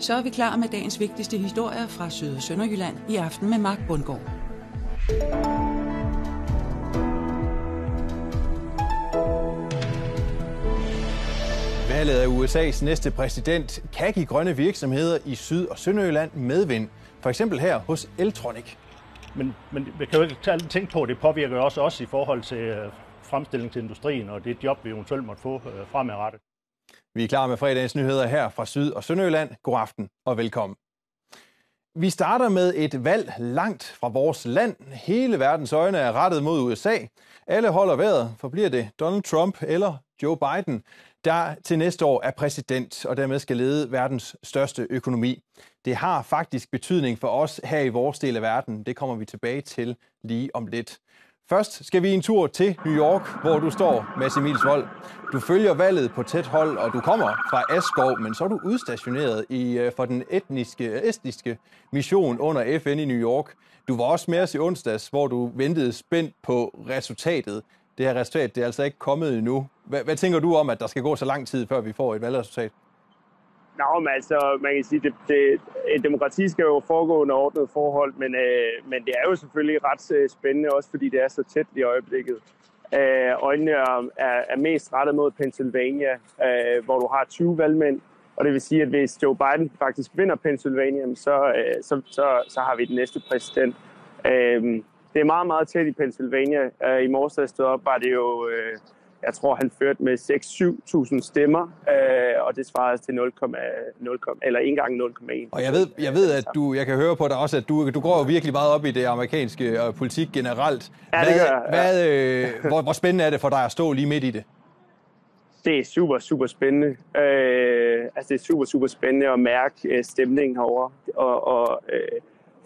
[0.00, 3.58] Så er vi klar med dagens vigtigste historier fra Syd- og Sønderjylland i aften med
[3.58, 4.20] Mark Bundgaard.
[11.88, 16.88] Valget af USA's næste præsident kan give grønne virksomheder i Syd- og Sønderjylland medvind.
[17.20, 18.74] For eksempel her hos Eltronic.
[19.34, 22.42] Men, men vi kan jo ikke tænke på, at det påvirker også os i forhold
[22.42, 22.92] til øh,
[23.22, 26.40] fremstillingsindustrien og det job, vi eventuelt måtte få øh, fremadrettet.
[27.14, 29.50] Vi er klar med fredagens nyheder her fra Syd- og Sønderjylland.
[29.62, 30.76] God aften og velkommen.
[31.94, 34.76] Vi starter med et valg langt fra vores land.
[34.92, 36.96] Hele verdens øjne er rettet mod USA.
[37.46, 40.82] Alle holder vejret, for bliver det Donald Trump eller Joe Biden,
[41.24, 45.42] der til næste år er præsident og dermed skal lede verdens største økonomi.
[45.84, 48.82] Det har faktisk betydning for os her i vores del af verden.
[48.82, 50.98] Det kommer vi tilbage til lige om lidt.
[51.48, 54.86] Først skal vi en tur til New York, hvor du står, Mads Emils Vold.
[55.32, 58.60] Du følger valget på tæt hold, og du kommer fra Askov, men så er du
[58.64, 61.58] udstationeret i, øh, for den etniske, øh, estniske
[61.92, 63.54] mission under FN i New York.
[63.88, 67.62] Du var også med os i onsdags, hvor du ventede spændt på resultatet.
[67.98, 69.66] Det her resultat det er altså ikke kommet endnu.
[69.84, 72.14] Hvad, hvad tænker du om, at der skal gå så lang tid, før vi får
[72.14, 72.72] et valgresultat?
[73.78, 77.70] Nå, men altså, man kan sige, det, det, et demokrati skal jo foregå under ordnet
[77.72, 81.28] forhold, men, øh, men det er jo selvfølgelig ret øh, spændende, også fordi det er
[81.28, 82.36] så tæt i øjeblikket.
[82.94, 86.12] Øh, øjnene er, er, er mest rettet mod Pennsylvania,
[86.46, 88.00] øh, hvor du har 20 valgmænd,
[88.36, 92.42] og det vil sige, at hvis Joe Biden faktisk vinder Pennsylvania, så, øh, så, så,
[92.48, 93.76] så har vi den næste præsident.
[94.26, 94.62] Øh,
[95.12, 96.70] det er meget, meget tæt i Pennsylvania.
[96.84, 98.48] Øh, I morges, da jeg stod op, var det jo...
[98.48, 98.78] Øh,
[99.26, 100.18] jeg tror, han førte med
[101.14, 105.48] 6-7.000 stemmer, øh, og det svarede til 0,0, eller 1 gang 0,1.
[105.52, 107.90] Og jeg ved, jeg ved, at du, jeg kan høre på dig også, at du,
[107.90, 110.92] du går jo virkelig meget op i det amerikanske og politik generelt.
[111.12, 111.62] Ja, det gør jeg.
[111.68, 114.44] Hvad, øh, hvor, hvor spændende er det for dig at stå lige midt i det?
[115.64, 116.96] Det er super, super spændende.
[117.16, 122.20] Øh, altså, det er super, super spændende at mærke øh, stemningen herovre, og, og øh,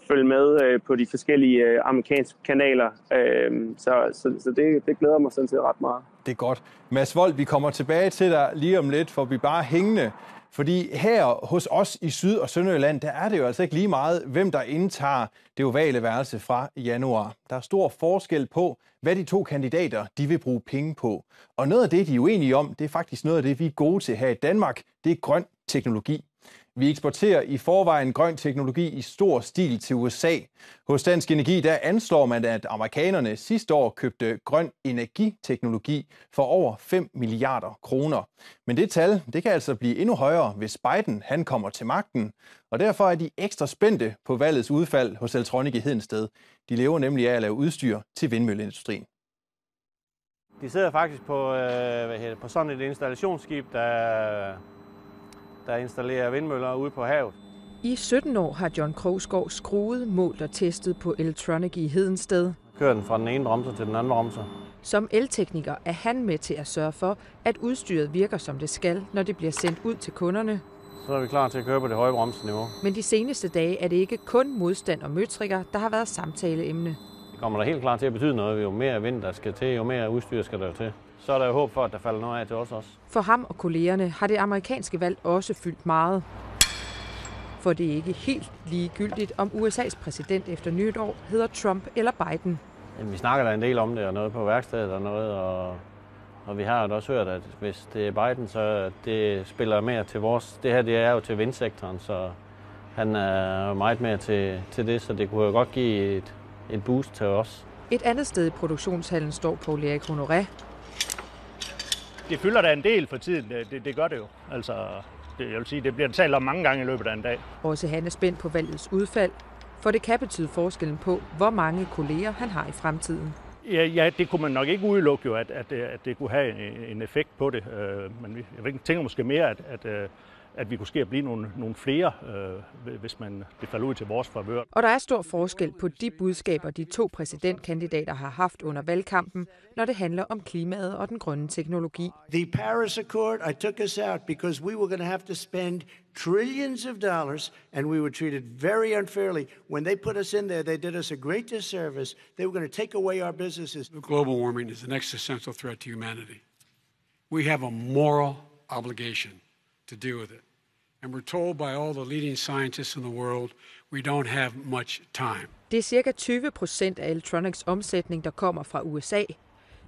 [0.07, 2.89] følge med øh, på de forskellige øh, amerikanske kanaler.
[3.13, 6.03] Øh, så så, så det, det glæder mig sådan set ret meget.
[6.25, 6.63] Det er godt.
[6.89, 10.11] Mads Vold, vi kommer tilbage til dig lige om lidt, for vi bare hængende.
[10.51, 13.87] Fordi her hos os i Syd- og Sønderjylland, der er det jo altså ikke lige
[13.87, 15.25] meget, hvem der indtager
[15.57, 17.33] det ovale værelse fra januar.
[17.49, 21.23] Der er stor forskel på, hvad de to kandidater de vil bruge penge på.
[21.57, 23.65] Og noget af det, de er uenige om, det er faktisk noget af det, vi
[23.65, 24.81] er gode til her i Danmark.
[25.03, 26.25] Det er grøn teknologi.
[26.75, 30.39] Vi eksporterer i forvejen grøn teknologi i stor stil til USA.
[30.87, 36.75] Hos Dansk Energi der anslår man, at amerikanerne sidste år købte grøn energiteknologi for over
[36.79, 38.29] 5 milliarder kroner.
[38.67, 42.31] Men det tal det kan altså blive endnu højere, hvis Biden han kommer til magten.
[42.71, 46.27] Og derfor er de ekstra spændte på valgets udfald hos Eltronic i Hedensted.
[46.69, 49.05] De lever nemlig af at lave udstyr til vindmølleindustrien.
[50.61, 54.72] De sidder faktisk på, øh, hvad hedder, på sådan et installationsskib, der
[55.67, 57.33] der installerer vindmøller ude på havet.
[57.83, 62.53] I 17 år har John Krogsgaard skruet, målt og testet på Electronic i Hedensted.
[62.79, 64.43] Kører den fra den ene bremser til den anden bremser.
[64.81, 69.05] Som eltekniker er han med til at sørge for, at udstyret virker som det skal,
[69.13, 70.61] når det bliver sendt ud til kunderne.
[71.07, 72.65] Så er vi klar til at køre på det høje bremseniveau.
[72.83, 76.89] Men de seneste dage er det ikke kun modstand og møtrikker, der har været samtaleemne.
[77.31, 78.63] Det kommer da helt klart til at betyde noget.
[78.63, 80.93] Jo mere vind der skal til, jo mere udstyr skal der til
[81.25, 82.89] så er der jo håb for, at der falder noget af til os også.
[83.07, 86.23] For ham og kollegerne har det amerikanske valg også fyldt meget.
[87.59, 92.59] For det er ikke helt ligegyldigt, om USA's præsident efter nytår hedder Trump eller Biden.
[92.99, 95.75] Jamen, vi snakker da en del om det, og noget på værkstedet og noget, og,
[96.45, 100.03] og vi har jo også hørt, at hvis det er Biden, så det spiller mere
[100.03, 100.59] til vores...
[100.63, 102.29] Det her det er jo til vindsektoren, så
[102.95, 106.33] han er meget mere til, til det, så det kunne jo godt give et,
[106.69, 107.65] et boost til os.
[107.91, 110.45] Et andet sted i produktionshallen står Paul Erik Honoré,
[112.33, 113.49] det fylder da en del for tiden.
[113.49, 114.27] Det, det, det gør det jo.
[114.51, 114.73] Altså,
[115.37, 117.39] det, jeg vil sige, det bliver talt om mange gange i løbet af en dag.
[117.63, 119.31] Også han er spændt på valgets udfald,
[119.81, 123.33] for det kan betyde forskellen på, hvor mange kolleger han har i fremtiden.
[123.71, 126.49] Ja, ja det kunne man nok ikke udelukke jo, at, at, at det kunne have
[126.49, 127.63] en, en effekt på det.
[127.67, 130.09] Øh, men jeg tænker måske mere, at, at øh,
[130.57, 132.11] at vi kunne ske at blive nogle, nogle flere,
[132.85, 134.63] øh, hvis man det falder ud til vores favør.
[134.71, 139.47] Og der er stor forskel på de budskaber, de to præsidentkandidater har haft under valgkampen,
[139.77, 142.09] når det handler om klimaet og den grønne teknologi.
[142.31, 145.81] The Paris Accord, I took us out because we were going to have to spend
[146.15, 149.45] trillions of dollars and we were treated very unfairly.
[149.69, 152.15] When they put us in there, they did us a great disservice.
[152.35, 153.89] They were going to take away our businesses.
[154.01, 156.41] Global warming is an existential threat to humanity.
[157.29, 158.35] We have a moral
[158.69, 159.41] obligation
[159.89, 160.43] to deal with it.
[161.03, 163.51] And we're told by all the leading scientists in the world,
[163.93, 165.47] we don't have much time.
[165.71, 169.23] Det er cirka 20 procent af Electronics omsætning, der kommer fra USA.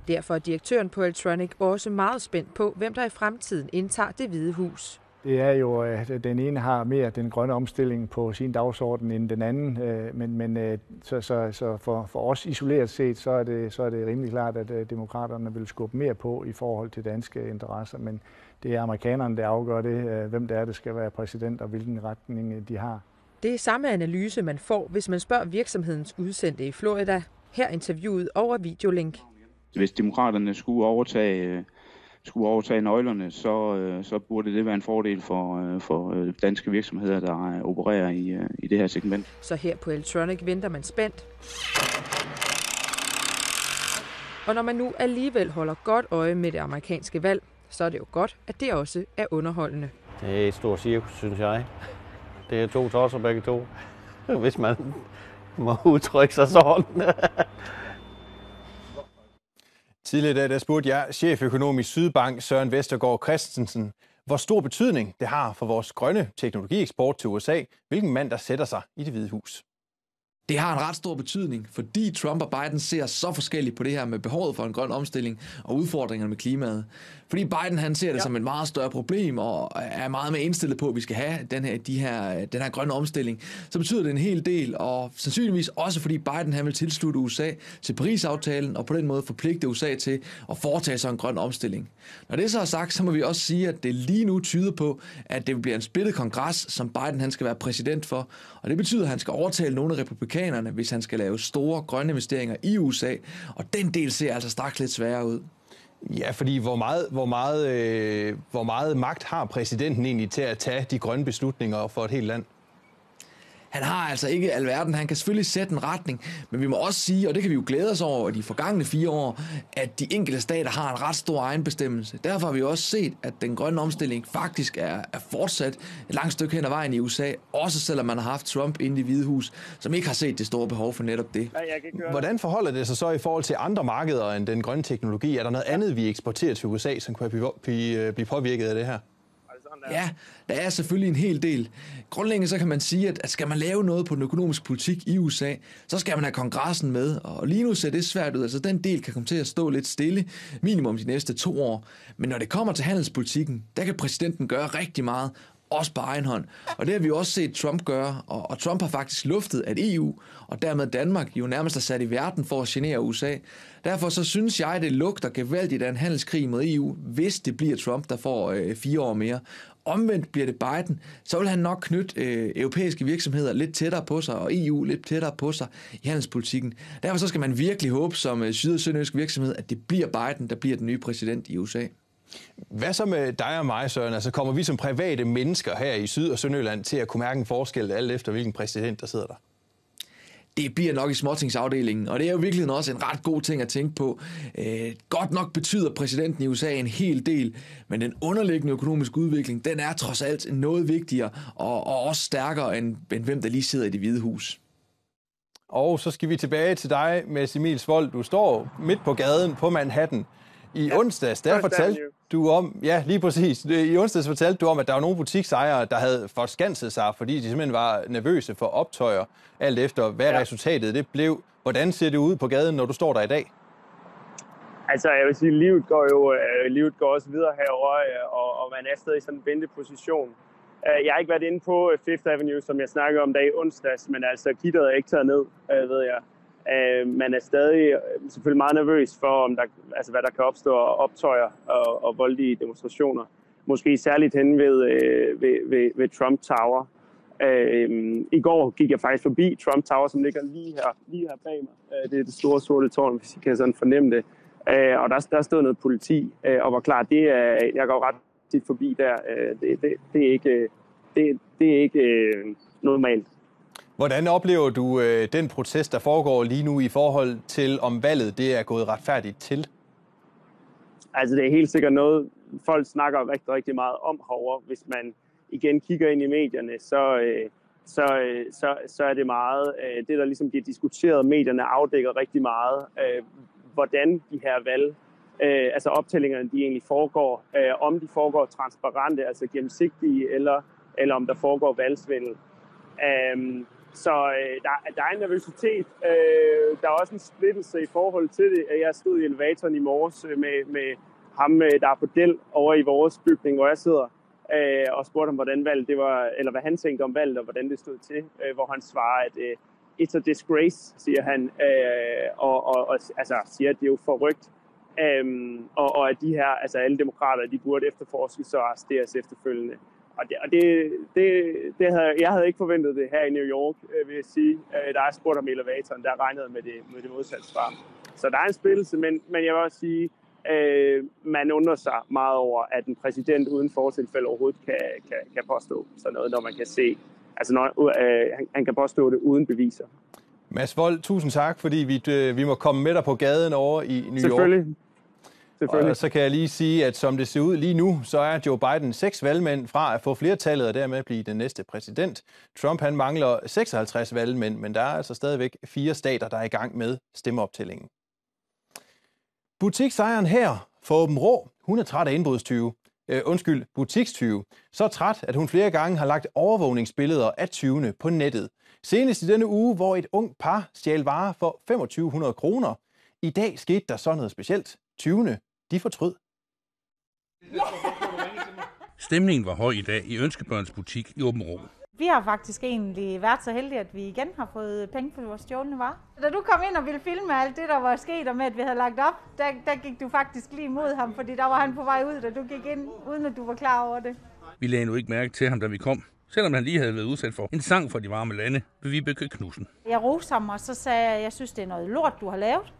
[0.07, 4.29] Derfor er direktøren på Electronic også meget spændt på, hvem der i fremtiden indtager det
[4.29, 5.01] hvide hus.
[5.25, 9.29] det er jo, at den ene har mere den grønne omstilling på sin dagsorden end
[9.29, 9.81] den anden.
[9.81, 13.73] Øh, men, men øh, så, så, så for, for os isoleret set, så er, det,
[13.73, 17.05] så er det rimelig klart, at øh, demokraterne vil skubbe mere på i forhold til
[17.05, 17.97] danske interesser.
[17.97, 18.21] Men
[18.63, 22.03] det er amerikanerne, der afgør det, hvem det er, der skal være præsident og hvilken
[22.03, 23.01] retning de har.
[23.43, 27.21] Det er samme analyse, man får, hvis man spørger virksomhedens udsendte i Florida.
[27.51, 29.17] Her interviewet over videolink.
[29.75, 31.65] Hvis demokraterne skulle overtage
[32.27, 36.33] skulle overtage nøglerne, så, øh, så burde det være en fordel for, øh, for øh,
[36.41, 39.25] danske virksomheder, der opererer i, i det her segment.
[39.41, 41.25] Så her på Electronic venter man spændt.
[44.47, 47.99] Og når man nu alligevel holder godt øje med det amerikanske valg, så er det
[47.99, 49.89] jo godt, at det også er underholdende.
[50.21, 51.65] Det er et stort cirkus, synes jeg.
[52.49, 53.67] Det er to tosser begge to,
[54.41, 54.75] hvis man
[55.57, 56.85] må udtrykke sig sådan.
[60.05, 63.93] Tidligere dag, der spurgte jeg cheføkonom i Sydbank, Søren Vestergaard Christensen,
[64.25, 68.65] hvor stor betydning det har for vores grønne teknologieksport til USA, hvilken mand der sætter
[68.65, 69.63] sig i det hvide hus.
[70.49, 73.91] Det har en ret stor betydning, fordi Trump og Biden ser så forskelligt på det
[73.91, 76.85] her med behovet for en grøn omstilling og udfordringerne med klimaet.
[77.29, 78.23] Fordi Biden han ser det ja.
[78.23, 81.39] som et meget større problem og er meget mere indstillet på, at vi skal have
[81.51, 83.39] den her, de her, den her grønne omstilling,
[83.69, 87.51] så betyder det en hel del, og sandsynligvis også fordi Biden han vil tilslutte USA
[87.81, 90.19] til Paris-aftalen og på den måde forpligte USA til
[90.49, 91.89] at foretage sig en grøn omstilling.
[92.29, 94.71] Når det så er sagt, så må vi også sige, at det lige nu tyder
[94.71, 98.27] på, at det bliver en splittet kongres, som Biden han skal være præsident for,
[98.61, 100.34] og det betyder, at han skal overtale nogle af republikanerne,
[100.73, 103.15] hvis han skal lave store grønne investeringer i USA,
[103.55, 105.39] og den del ser altså straks lidt sværere ud.
[106.17, 110.57] Ja, fordi hvor meget, hvor, meget, øh, hvor meget magt har præsidenten egentlig til at
[110.57, 112.43] tage de grønne beslutninger for et helt land?
[113.75, 114.93] Han har altså ikke alverden.
[114.93, 117.55] Han kan selvfølgelig sætte en retning, men vi må også sige, og det kan vi
[117.55, 119.41] jo glæde os over de forgangne fire år,
[119.73, 122.19] at de enkelte stater har en ret stor egenbestemmelse.
[122.23, 125.73] Derfor har vi også set, at den grønne omstilling faktisk er, er fortsat
[126.09, 128.99] et langt stykke hen ad vejen i USA, også selvom man har haft Trump inde
[128.99, 131.49] i Hvide Hus, som ikke har set det store behov for netop det.
[132.11, 135.37] Hvordan forholder det sig så i forhold til andre markeder end den grønne teknologi?
[135.37, 138.99] Er der noget andet, vi eksporterer til USA, som kan blive påvirket af det her?
[139.91, 140.09] Ja,
[140.49, 141.69] der er selvfølgelig en hel del.
[142.09, 145.17] Grundlæggende så kan man sige, at, skal man lave noget på den økonomiske politik i
[145.17, 145.55] USA,
[145.87, 148.41] så skal man have kongressen med, og lige nu ser det svært ud.
[148.41, 150.25] Altså den del kan komme til at stå lidt stille,
[150.61, 151.87] minimum de næste to år.
[152.17, 155.31] Men når det kommer til handelspolitikken, der kan præsidenten gøre rigtig meget,
[155.69, 156.45] også på egen hånd.
[156.77, 159.77] Og det har vi også set Trump gøre, og, og Trump har faktisk luftet, at
[159.79, 160.13] EU
[160.47, 163.35] og dermed Danmark jo nærmest er sat i verden for at genere USA.
[163.83, 167.77] Derfor så synes jeg, det lugter gevaldigt af en handelskrig mod EU, hvis det bliver
[167.77, 169.39] Trump, der får øh, fire år mere.
[169.85, 174.21] Omvendt bliver det Biden, så vil han nok knytte øh, europæiske virksomheder lidt tættere på
[174.21, 176.73] sig, og EU lidt tættere på sig i handelspolitikken.
[177.03, 180.07] Derfor så skal man virkelig håbe som øh, syd- og sønderjysk virksomhed, at det bliver
[180.07, 181.87] Biden, der bliver den nye præsident i USA.
[182.69, 184.13] Hvad så med dig og mig, Søren?
[184.13, 187.39] Altså kommer vi som private mennesker her i Syd- og Sønderjylland til at kunne mærke
[187.39, 189.35] en forskel alt efter, hvilken præsident der sidder der?
[190.57, 193.61] det bliver nok i småtingsafdelingen, og det er jo virkelig også en ret god ting
[193.61, 194.19] at tænke på.
[194.57, 197.55] Øh, godt nok betyder præsidenten i USA en hel del,
[197.87, 202.77] men den underliggende økonomiske udvikling, den er trods alt noget vigtigere og, og også stærkere
[202.77, 204.59] end, end hvem der lige sidder i det hvide hus.
[205.69, 208.11] Og så skal vi tilbage til dig, med Emil Svold.
[208.11, 210.25] Du står midt på gaden på Manhattan.
[210.73, 212.01] I ja, onsdags, der fortalte
[212.31, 215.85] du om, ja lige præcis, i onsdags fortalte du om, at der var nogle butiksejere,
[215.85, 219.25] der havde forskanset sig, fordi de simpelthen var nervøse for optøjer,
[219.59, 220.39] alt efter hvad ja.
[220.39, 221.43] resultatet det blev.
[221.63, 223.51] Hvordan ser det ud på gaden, når du står der i dag?
[224.89, 228.59] Altså, jeg vil sige, livet går jo øh, livet går også videre herover, øh, og,
[228.61, 230.29] og man er stadig i sådan en venteposition.
[230.87, 234.09] Øh, jeg har ikke været inde på Fifth Avenue, som jeg snakkede om dag onsdags,
[234.09, 236.19] men altså, gitteret er ikke taget ned, ved jeg.
[236.73, 239.63] Øh, man er stadig øh, selvfølgelig meget nervøs for, om der,
[239.95, 243.25] altså, hvad der kan opstå af optøjer og, og voldelige demonstrationer.
[243.65, 246.85] Måske særligt hen ved, øh, ved, ved, ved Trump Tower.
[247.41, 251.35] Øh, I går gik jeg faktisk forbi Trump Tower, som ligger lige her, lige her
[251.43, 251.97] bag mig.
[252.03, 254.25] Øh, det er det store sorte tårn, hvis I kan sådan fornemme det.
[254.69, 258.07] Øh, og der, der stod noget politi, øh, og var klar, det er, jeg går
[258.07, 258.15] ret
[258.51, 259.13] tit forbi der.
[259.29, 260.69] Øh, det, det, det er ikke, øh,
[261.15, 263.27] det, det er ikke øh, normalt.
[263.95, 268.37] Hvordan oplever du øh, den proces, der foregår lige nu i forhold til, om valget
[268.37, 269.67] det er gået retfærdigt til?
[271.13, 272.29] Altså det er helt sikkert noget,
[272.65, 274.61] folk snakker rigtig, rigtig meget om herovre.
[274.67, 275.13] Hvis man
[275.49, 277.49] igen kigger ind i medierne, så, øh,
[277.85, 282.17] så, øh, så, så er det meget, øh, det der ligesom bliver diskuteret, medierne afdækker
[282.17, 283.23] rigtig meget, øh,
[283.73, 284.95] hvordan de her valg,
[285.43, 290.61] øh, altså optællingerne, de egentlig foregår, øh, om de foregår transparente, altså gennemsigtige, eller,
[290.97, 292.35] eller om der foregår valgsvindel.
[293.07, 295.85] Øh, så øh, der, der er en nervøsitet.
[296.05, 298.65] Øh, der er også en splittelse i forhold til det.
[298.81, 300.95] Jeg stod i elevatoren i morges øh, med, med
[301.39, 304.07] ham, øh, der er på del over i vores bygning, hvor jeg sidder.
[304.53, 307.43] øh, og spurgte ham, hvordan valget det var, eller hvad han tænkte om valget, og
[307.43, 309.55] hvordan det stod til, øh, hvor han svarer, at øh,
[310.01, 313.97] it's a disgrace, siger han, øh, og, og, og altså, siger, at det er jo
[314.05, 314.51] forrygt,
[314.99, 315.25] øh,
[315.75, 319.75] og, og at de her, altså alle demokrater, de burde efterforskes og arresteres efterfølgende.
[320.17, 320.63] Og, det, og det,
[321.15, 321.27] det,
[321.79, 324.53] det havde, jeg havde ikke forventet det her i New York, øh, vil jeg sige.
[324.75, 327.73] Øh, der er spurgt om elevatoren, der regnede med det, med det modsatte svar.
[328.15, 330.09] Så der er en spillelse, men, men jeg vil også sige,
[330.51, 334.79] øh, man undrer sig meget over, at en præsident uden fortilfælde overhovedet kan,
[335.09, 336.97] kan, kan påstå sådan noget, når man kan se,
[337.37, 337.65] altså når,
[337.99, 339.85] øh, han, han kan påstå det uden beviser.
[340.49, 343.81] Mads Vold, tusind tak, fordi vi, øh, vi må komme med dig på gaden over
[343.81, 344.19] i New York.
[344.19, 344.75] Selvfølgelig.
[345.61, 348.39] Og så kan jeg lige sige, at som det ser ud lige nu, så er
[348.45, 352.23] Joe Biden seks valgmænd fra at få flertallet og dermed blive den næste præsident.
[352.55, 356.47] Trump han mangler 56 valgmænd, men der er altså stadigvæk fire stater, der er i
[356.47, 357.89] gang med stemmeoptællingen.
[359.59, 362.73] Butiksejeren her for Åben Rå, hun er træt af indbrudstyve.
[363.13, 364.43] Uh, undskyld, butikstyve.
[364.71, 368.49] Så træt, at hun flere gange har lagt overvågningsbilleder af tyvene på nettet.
[368.83, 372.73] Senest i denne uge, hvor et ung par stjal varer for 2500 kroner.
[373.21, 374.77] I dag skete der så noget specielt.
[374.99, 375.37] 20.
[375.71, 376.15] De fortrød.
[378.97, 381.59] Stemningen var høj i dag i Ønskebørns butik i Åben Rå.
[381.97, 385.41] Vi har faktisk egentlig været så heldige, at vi igen har fået penge for vores
[385.41, 386.15] stjålne varer.
[386.21, 388.57] Da du kom ind og ville filme alt det, der var sket, og med, at
[388.57, 391.59] vi havde lagt op, der, der gik du faktisk lige mod ham, fordi der var
[391.59, 394.15] han på vej ud, da du gik ind, uden at du var klar over det.
[394.59, 397.03] Vi lagde nu ikke mærke til ham, da vi kom, selvom han lige havde været
[397.05, 399.67] udsat for en sang fra de varme lande ved Vibeke Knudsen.
[399.89, 402.29] Jeg roste ham, og så sagde jeg, at jeg synes, det er noget lort, du
[402.29, 402.73] har lavet.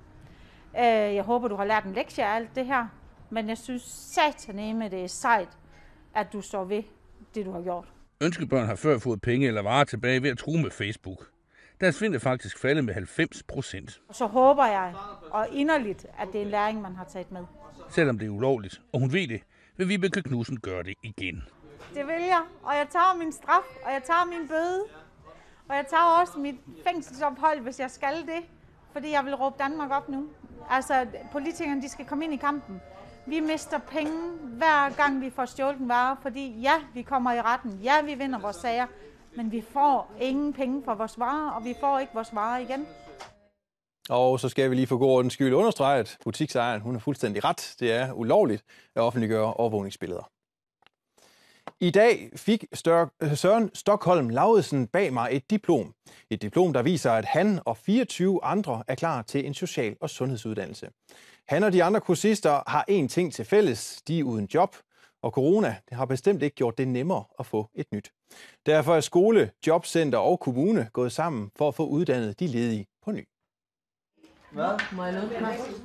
[0.80, 2.88] Øh, jeg håber, du har lært en lektie af alt det her.
[3.30, 5.50] Men jeg synes sataneme, det er sejt,
[6.16, 6.84] at du står ved
[7.36, 7.86] det, du har gjort.
[8.22, 11.30] Ønskebørn har før fået penge eller varer tilbage ved at true med Facebook.
[11.82, 14.02] Deres find er faktisk faldet med 90 procent.
[14.12, 14.94] Så håber jeg,
[15.32, 17.42] og inderligt, at det er en læring, man har taget med.
[17.90, 19.42] Selvom det er ulovligt, og hun ved det,
[19.78, 21.44] vil Vibeke Knudsen gøre det igen.
[21.94, 24.84] Det vil jeg, og jeg tager min straf, og jeg tager min bøde.
[25.70, 26.56] Og jeg tager også mit
[26.88, 28.44] fængselsophold, hvis jeg skal det.
[28.94, 30.28] Fordi jeg vil råbe Danmark op nu.
[30.70, 32.82] Altså, politikerne, de skal komme ind i kampen.
[33.26, 37.42] Vi mister penge hver gang vi får stjålet en vare, fordi ja, vi kommer i
[37.42, 38.88] retten, ja, vi vinder vores sager,
[39.36, 42.88] men vi får ingen penge for vores varer, og vi får ikke vores varer igen.
[44.10, 47.44] Og så skal vi lige for god ordens skyld understrege, at butiksejeren hun er fuldstændig
[47.44, 47.76] ret.
[47.80, 48.64] Det er ulovligt
[48.96, 50.30] at offentliggøre overvågningsbilleder.
[51.82, 55.94] I dag fik Søren Stockholm Lauridsen bag mig et diplom.
[56.30, 60.10] Et diplom, der viser, at han og 24 andre er klar til en social- og
[60.10, 60.90] sundhedsuddannelse.
[61.48, 64.02] Han og de andre kursister har én ting til fælles.
[64.08, 64.76] De er uden job,
[65.22, 68.12] og corona det har bestemt ikke gjort det nemmere at få et nyt.
[68.66, 73.12] Derfor er skole, jobcenter og kommune gået sammen for at få uddannet de ledige på
[73.12, 73.28] ny.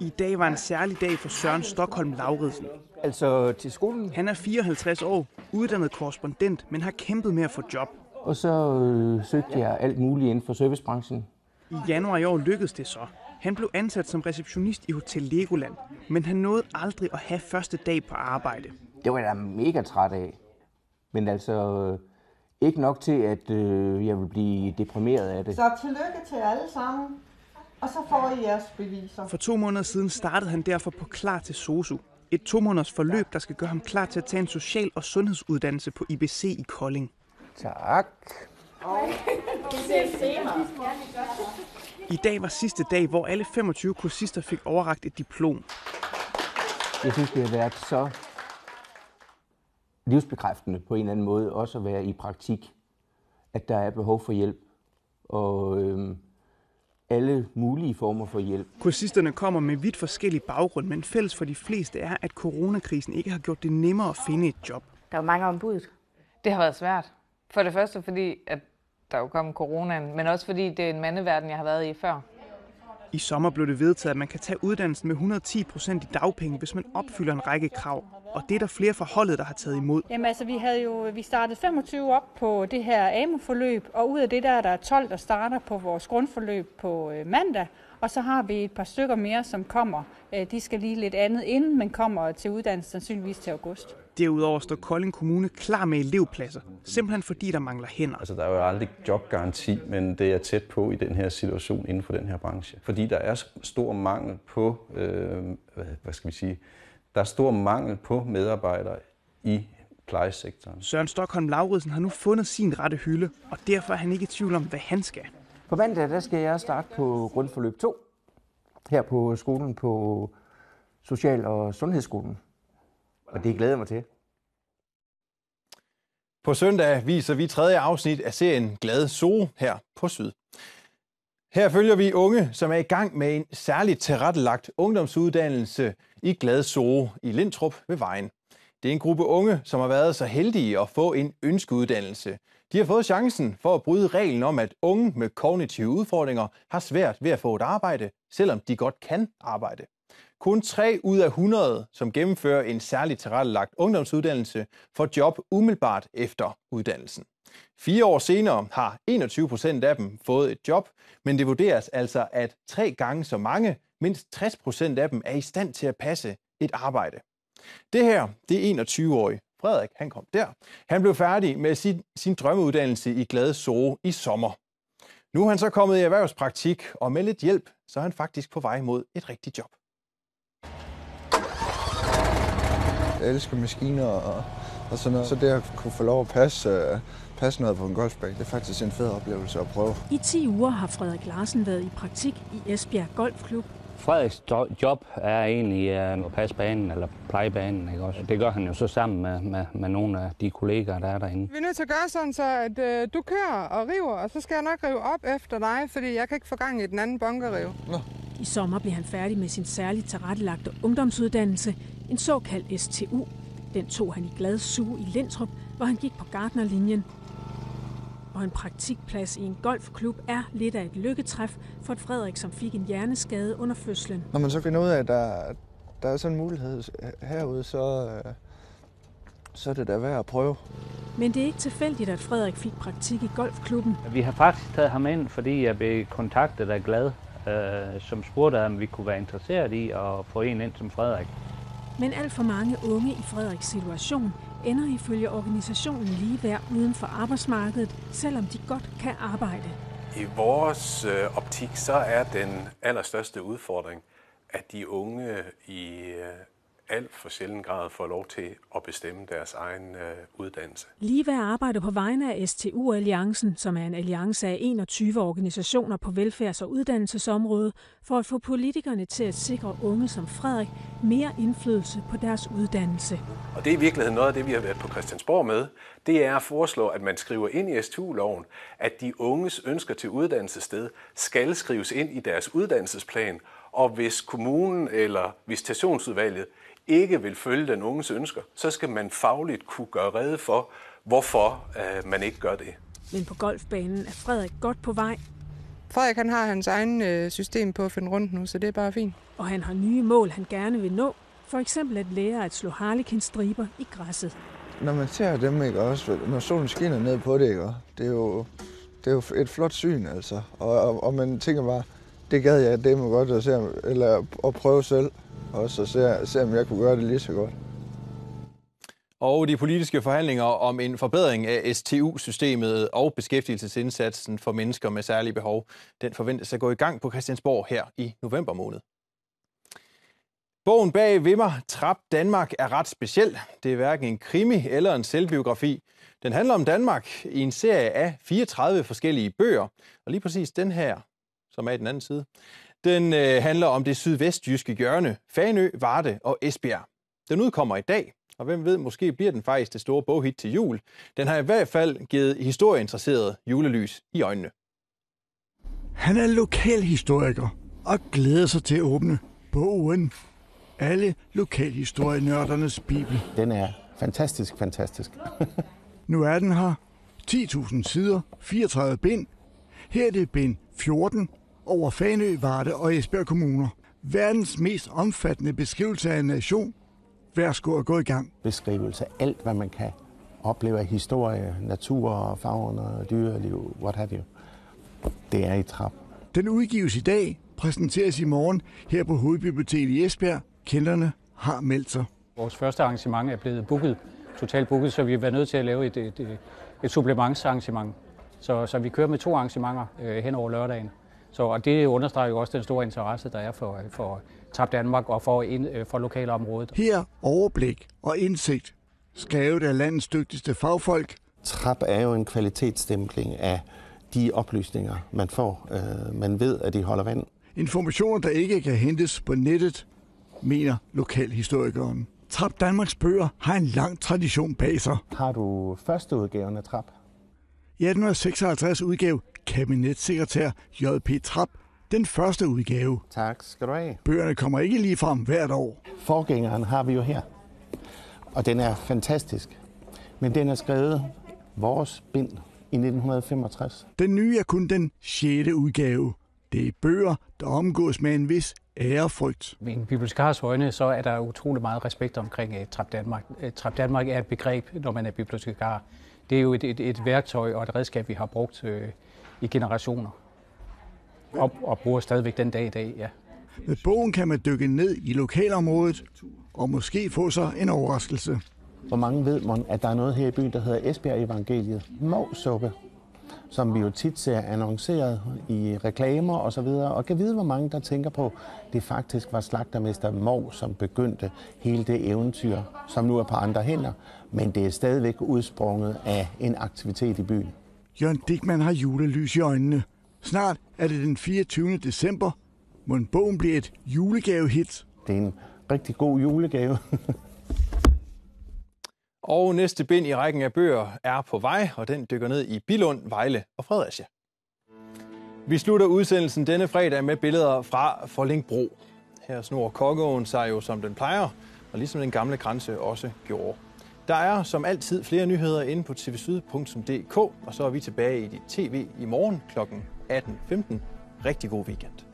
[0.00, 2.66] I dag var en særlig dag for Søren Stockholm Lauridsen.
[3.02, 4.12] Altså til skolen?
[4.14, 7.88] Han er 54 år, uddannet korrespondent, men har kæmpet med at få job.
[8.14, 11.26] Og så øh, søgte jeg alt muligt inden for servicebranchen.
[11.70, 13.00] I januar i år lykkedes det så.
[13.40, 15.74] Han blev ansat som receptionist i Hotel Legoland,
[16.08, 18.68] men han nåede aldrig at have første dag på arbejde.
[19.04, 20.38] Det var jeg da mega træt af.
[21.12, 21.96] Men altså,
[22.60, 25.54] ikke nok til, at øh, jeg vil blive deprimeret af det.
[25.54, 27.06] Så tillykke til alle sammen.
[27.80, 29.26] Og så får I jeres beviser.
[29.26, 31.98] For to måneder siden startede han derfor på Klar til SOSU.
[32.30, 35.04] Et to måneders forløb, der skal gøre ham klar til at tage en social- og
[35.04, 37.12] sundhedsuddannelse på IBC i Kolding.
[37.56, 38.06] Tak.
[42.10, 45.64] I dag var sidste dag, hvor alle 25 kursister fik overragt et diplom.
[47.04, 48.10] Jeg synes, det har været så
[50.06, 52.72] livsbekræftende på en eller anden måde, også at være i praktik,
[53.54, 54.58] at der er behov for hjælp.
[55.28, 56.18] Og øhm,
[57.10, 58.66] alle mulige former for hjælp.
[58.80, 63.30] Kursisterne kommer med vidt forskellige baggrund, men fælles for de fleste er, at coronakrisen ikke
[63.30, 64.84] har gjort det nemmere at finde et job.
[65.12, 65.80] Der er mange ombud.
[66.44, 67.12] Det har været svært.
[67.50, 68.58] For det første fordi, at
[69.10, 71.94] der jo kom coronaen, men også fordi det er en mandeverden, jeg har været i
[71.94, 72.20] før.
[73.12, 76.58] I sommer blev det vedtaget, at man kan tage uddannelsen med 110 procent i dagpenge,
[76.58, 78.04] hvis man opfylder en række krav.
[78.32, 80.02] Og det er der flere fra holdet, der har taget imod.
[80.10, 84.20] Jamen altså, vi havde jo vi startede 25 op på det her AMO-forløb, og ud
[84.20, 87.66] af det der er der 12, der starter på vores grundforløb på øh, mandag.
[88.00, 90.02] Og så har vi et par stykker mere, som kommer.
[90.34, 93.96] Øh, de skal lige lidt andet inden, men kommer til uddannelsen sandsynligvis til august.
[94.20, 98.16] Derudover står Kolding Kommune klar med elevpladser, simpelthen fordi der mangler hænder.
[98.16, 101.86] Altså, der er jo aldrig jobgaranti, men det er tæt på i den her situation
[101.88, 102.78] inden for den her branche.
[102.82, 105.42] Fordi der er stor mangel på, øh,
[106.02, 106.58] hvad skal vi sige,
[107.14, 108.96] der er stor mangel på medarbejdere
[109.42, 109.66] i
[110.06, 110.82] plejesektoren.
[110.82, 114.26] Søren Stockholm Lauridsen har nu fundet sin rette hylde, og derfor er han ikke i
[114.26, 115.24] tvivl om, hvad han skal.
[115.68, 117.96] På mandag der skal jeg starte på grundforløb 2,
[118.90, 120.30] her på skolen på
[121.02, 122.38] Social- og Sundhedsskolen.
[123.30, 124.04] Og det glæder jeg mig til.
[126.44, 130.32] På søndag viser vi tredje afsnit af serien Glad Zoo her på Syd.
[131.54, 136.62] Her følger vi unge, som er i gang med en særligt tilrettelagt ungdomsuddannelse i Glad
[136.62, 138.30] Zoo i Lindtrup ved Vejen.
[138.82, 142.38] Det er en gruppe unge, som har været så heldige at få en ønskeuddannelse.
[142.72, 146.80] De har fået chancen for at bryde reglen om, at unge med kognitive udfordringer har
[146.80, 149.86] svært ved at få et arbejde, selvom de godt kan arbejde.
[150.40, 154.66] Kun 3 ud af 100, som gennemfører en særligt tilrettelagt ungdomsuddannelse,
[154.96, 157.24] får job umiddelbart efter uddannelsen.
[157.80, 160.88] Fire år senere har 21 procent af dem fået et job,
[161.24, 165.36] men det vurderes altså, at tre gange så mange, mindst 60 procent af dem, er
[165.36, 167.20] i stand til at passe et arbejde.
[167.92, 170.46] Det her, det er 21-årig Frederik, han kom der.
[170.88, 174.52] Han blev færdig med sin, sin drømmeuddannelse i Glade Zoo i sommer.
[175.36, 178.50] Nu er han så kommet i erhvervspraktik, og med lidt hjælp, så er han faktisk
[178.50, 179.70] på vej mod et rigtigt job.
[181.32, 184.44] Jeg elsker maskiner og,
[184.90, 185.28] og sådan noget.
[185.28, 186.98] Så det at kunne få lov at passe, uh,
[187.38, 189.94] passe noget på en golfbane, det er faktisk en fed oplevelse at prøve.
[190.10, 193.64] I 10 uger har Frederik Larsen været i praktik i Esbjerg Golfklub.
[193.96, 194.42] Frederiks
[194.82, 197.88] job er egentlig uh, at passe banen eller pleje banen.
[197.88, 198.22] Ikke også?
[198.28, 201.18] Det gør han jo så sammen med, med, med nogle af de kollegaer, der er
[201.18, 201.50] derinde.
[201.50, 204.30] Vi er nødt til at gøre sådan, så at øh, du kører og river, og
[204.30, 206.86] så skal jeg nok rive op efter dig, fordi jeg kan ikke få gang i
[206.86, 207.68] den anden bunkerriv.
[207.88, 207.98] Nå.
[208.40, 211.74] I sommer blev han færdig med sin særligt tilrettelagte ungdomsuddannelse,
[212.10, 213.26] en såkaldt STU.
[213.74, 217.04] Den tog han i Glad Zoo i Lindtrup, hvor han gik på Gardnerlinjen.
[218.34, 222.52] Og en praktikplads i en golfklub er lidt af et lykketræf for et Frederik, som
[222.52, 224.24] fik en hjerneskade under fødslen.
[224.32, 225.42] Når man så finder ud af, at der,
[226.02, 226.82] der er sådan en mulighed
[227.22, 228.32] herude, så, øh,
[229.52, 230.56] så er det da værd at prøve.
[231.18, 233.96] Men det er ikke tilfældigt, at Frederik fik praktik i golfklubben.
[234.12, 237.10] Vi har faktisk taget ham ind, fordi jeg blev kontaktet af Glad,
[237.48, 241.28] øh, som spurgte, om vi kunne være interesseret i at få en ind som Frederik.
[242.00, 244.32] Men alt for mange unge i Frederiks situation
[244.64, 249.70] ender ifølge organisationen lige værd uden for arbejdsmarkedet, selvom de godt kan arbejde.
[250.16, 254.02] I vores øh, optik så er den allerstørste udfordring,
[254.50, 255.36] at de unge
[255.66, 256.26] i øh,
[256.90, 260.86] alt for sjældent grad får lov til at bestemme deres egen øh, uddannelse.
[261.00, 266.10] Lige ved arbejde på vegne af STU-alliancen, som er en alliance af 21 organisationer på
[266.10, 270.68] velfærds- og uddannelsesområdet, for at få politikerne til at sikre unge som Frederik
[271.02, 273.20] mere indflydelse på deres uddannelse.
[273.56, 275.66] Og det er i virkeligheden noget af det, vi har været på Christiansborg med.
[276.06, 278.44] Det er at foreslå, at man skriver ind i STU-loven,
[278.78, 283.40] at de unges ønsker til uddannelsessted skal skrives ind i deres uddannelsesplan,
[283.72, 286.46] og hvis kommunen eller visitationsudvalget
[286.90, 290.68] ikke vil følge den unges ønsker, så skal man fagligt kunne gøre rede for,
[291.04, 292.74] hvorfor øh, man ikke gør det.
[293.12, 295.16] Men på golfbanen er Frederik godt på vej.
[295.90, 298.72] Frederik han har hans egen øh, system på at finde rundt nu, så det er
[298.72, 299.14] bare fint.
[299.38, 301.14] Og han har nye mål, han gerne vil nå.
[301.46, 304.36] For eksempel at lære at slå harlekinstriber i græsset.
[304.80, 308.10] Når man ser dem, ikke også, når solen skinner ned på det, ikke, det, er
[308.10, 308.44] jo,
[309.04, 310.42] det er jo et flot syn, altså.
[310.58, 311.82] Og, og, og man tænker bare,
[312.30, 315.10] det gad jeg, det må godt at, se, eller at prøve selv
[315.52, 317.50] og så se, se om jeg kunne gøre det lige så godt.
[319.20, 325.32] Og de politiske forhandlinger om en forbedring af STU-systemet og beskæftigelsesindsatsen for mennesker med særlige
[325.32, 325.66] behov,
[326.00, 328.80] den forventes at gå i gang på Christiansborg her i november måned.
[330.64, 333.38] Bogen bag Vimmer Trap Danmark er ret speciel.
[333.62, 335.82] Det er hverken en krimi eller en selvbiografi.
[336.22, 339.68] Den handler om Danmark i en serie af 34 forskellige bøger.
[340.06, 341.00] Og lige præcis den her,
[341.50, 342.24] som er i den anden side,
[342.84, 346.84] den øh, handler om det sydvestjyske hjørne, Fanø, Varde og Esbjerg.
[347.28, 350.52] Den udkommer i dag, og hvem ved, måske bliver den faktisk det store boghit til
[350.52, 350.80] jul.
[351.16, 354.50] Den har i hvert fald givet historieinteresseret julelys i øjnene.
[355.94, 359.18] Han er lokalhistoriker og glæder sig til at åbne
[359.52, 360.12] bogen.
[360.78, 363.20] Alle lokalhistorienørdernes bibel.
[363.36, 365.10] Den er fantastisk, fantastisk.
[366.06, 366.74] nu er den her.
[367.30, 369.26] 10.000 sider, 34 bind.
[369.90, 371.28] Her er det bind 14,
[371.70, 373.68] over Fanø, Varde og Esbjerg kommuner.
[374.02, 376.74] Verdens mest omfattende beskrivelse af en nation.
[377.36, 378.32] Værsgo at gå i gang.
[378.42, 379.90] Beskrivelse af alt, hvad man kan
[380.42, 384.22] opleve af historie, natur, fauna, dyreliv, what have you.
[385.32, 385.92] Det er i trap.
[386.34, 390.40] Den udgives i dag, præsenteres i morgen her på Hovedbiblioteket i Esbjerg.
[390.64, 392.04] Kenderne har meldt sig.
[392.36, 393.96] Vores første arrangement er blevet booket,
[394.38, 396.38] totalt booket, så vi har været nødt til at lave et, et, et,
[396.82, 397.94] et supplementsarrangement.
[398.40, 400.90] Så, så vi kører med to arrangementer øh, hen over lørdagen.
[401.32, 404.20] Så, og det understreger jo også den store interesse, der er for, for
[404.52, 406.70] Tab Danmark og for, ind, øh, for lokalområdet.
[406.74, 408.74] Her overblik og indsigt,
[409.14, 411.14] skrevet af landets dygtigste fagfolk.
[411.42, 413.60] TRAP er jo en kvalitetsstempling af
[414.14, 415.68] de oplysninger, man får.
[415.70, 417.22] Øh, man ved, at de holder vand.
[417.56, 419.86] Informationer, der ikke kan hentes på nettet,
[420.42, 422.06] mener lokalhistorikeren.
[422.28, 424.96] Trap Danmarks bøger har en lang tradition bag sig.
[425.12, 426.84] Har du første udgaven af Trap?
[427.78, 431.10] I 1856 udgav kabinetssekretær J.P.
[431.22, 431.48] Trap
[431.90, 433.00] den første udgave.
[433.10, 433.96] Tak skal du have.
[434.04, 435.82] Bøgerne kommer ikke lige frem hvert år.
[435.98, 437.20] Forgængeren har vi jo her.
[438.32, 439.58] Og den er fantastisk.
[440.20, 441.04] Men den er skrevet
[441.56, 442.28] vores bind
[442.70, 443.86] i 1965.
[443.98, 445.48] Den nye er kun den 6.
[445.48, 446.12] udgave.
[446.52, 449.54] Det er bøger, der omgås med en vis ærefrygt.
[449.60, 453.24] I en bibliotekars øjne, så er der utrolig meget respekt omkring uh, Trap Danmark.
[453.42, 455.82] Uh, Trap Danmark er et begreb, når man er bibliotekar.
[456.30, 458.70] Det er jo et, et, et værktøj og et redskab, vi har brugt uh,
[459.40, 460.10] i generationer.
[461.32, 463.08] Og, og bruger stadigvæk den dag i dag, ja.
[463.66, 466.04] Med bogen kan man dykke ned i lokalområdet
[466.54, 468.40] og måske få sig en overraskelse.
[468.88, 471.90] Hvor mange ved man, at der er noget her i byen, der hedder Esbjerg Evangeliet?
[472.00, 472.72] Måsuppe,
[473.50, 476.94] som vi jo tit ser annonceret i reklamer og så videre.
[476.94, 480.74] Og kan vide, hvor mange der tænker på, at det faktisk var slagtermester Mov, som
[480.74, 483.92] begyndte hele det eventyr, som nu er på andre hænder.
[484.30, 487.52] Men det er stadigvæk udsprunget af en aktivitet i byen.
[488.02, 489.82] Jørgen Dickmann har julelys i øjnene.
[490.20, 491.76] Snart er det den 24.
[491.76, 492.30] december,
[492.86, 494.86] hvor en bogen bliver et julegavehit.
[495.06, 495.34] Det er en
[495.70, 496.78] rigtig god julegave.
[499.22, 502.60] Og næste bind i rækken af bøger er på vej, og den dykker ned i
[502.66, 504.04] Bilund, Vejle og Fredericia.
[505.46, 508.78] Vi slutter udsendelsen denne fredag med billeder fra Forlingbro.
[509.28, 511.28] Her snor Kokkeåen sig jo som den plejer,
[511.72, 513.58] og ligesom den gamle grænse også gjorde.
[514.10, 518.28] Der er som altid flere nyheder inde på tvsyd.dk, og så er vi tilbage i
[518.28, 519.58] dit tv i morgen kl.
[519.58, 520.74] 18.15.
[521.24, 522.09] Rigtig god weekend.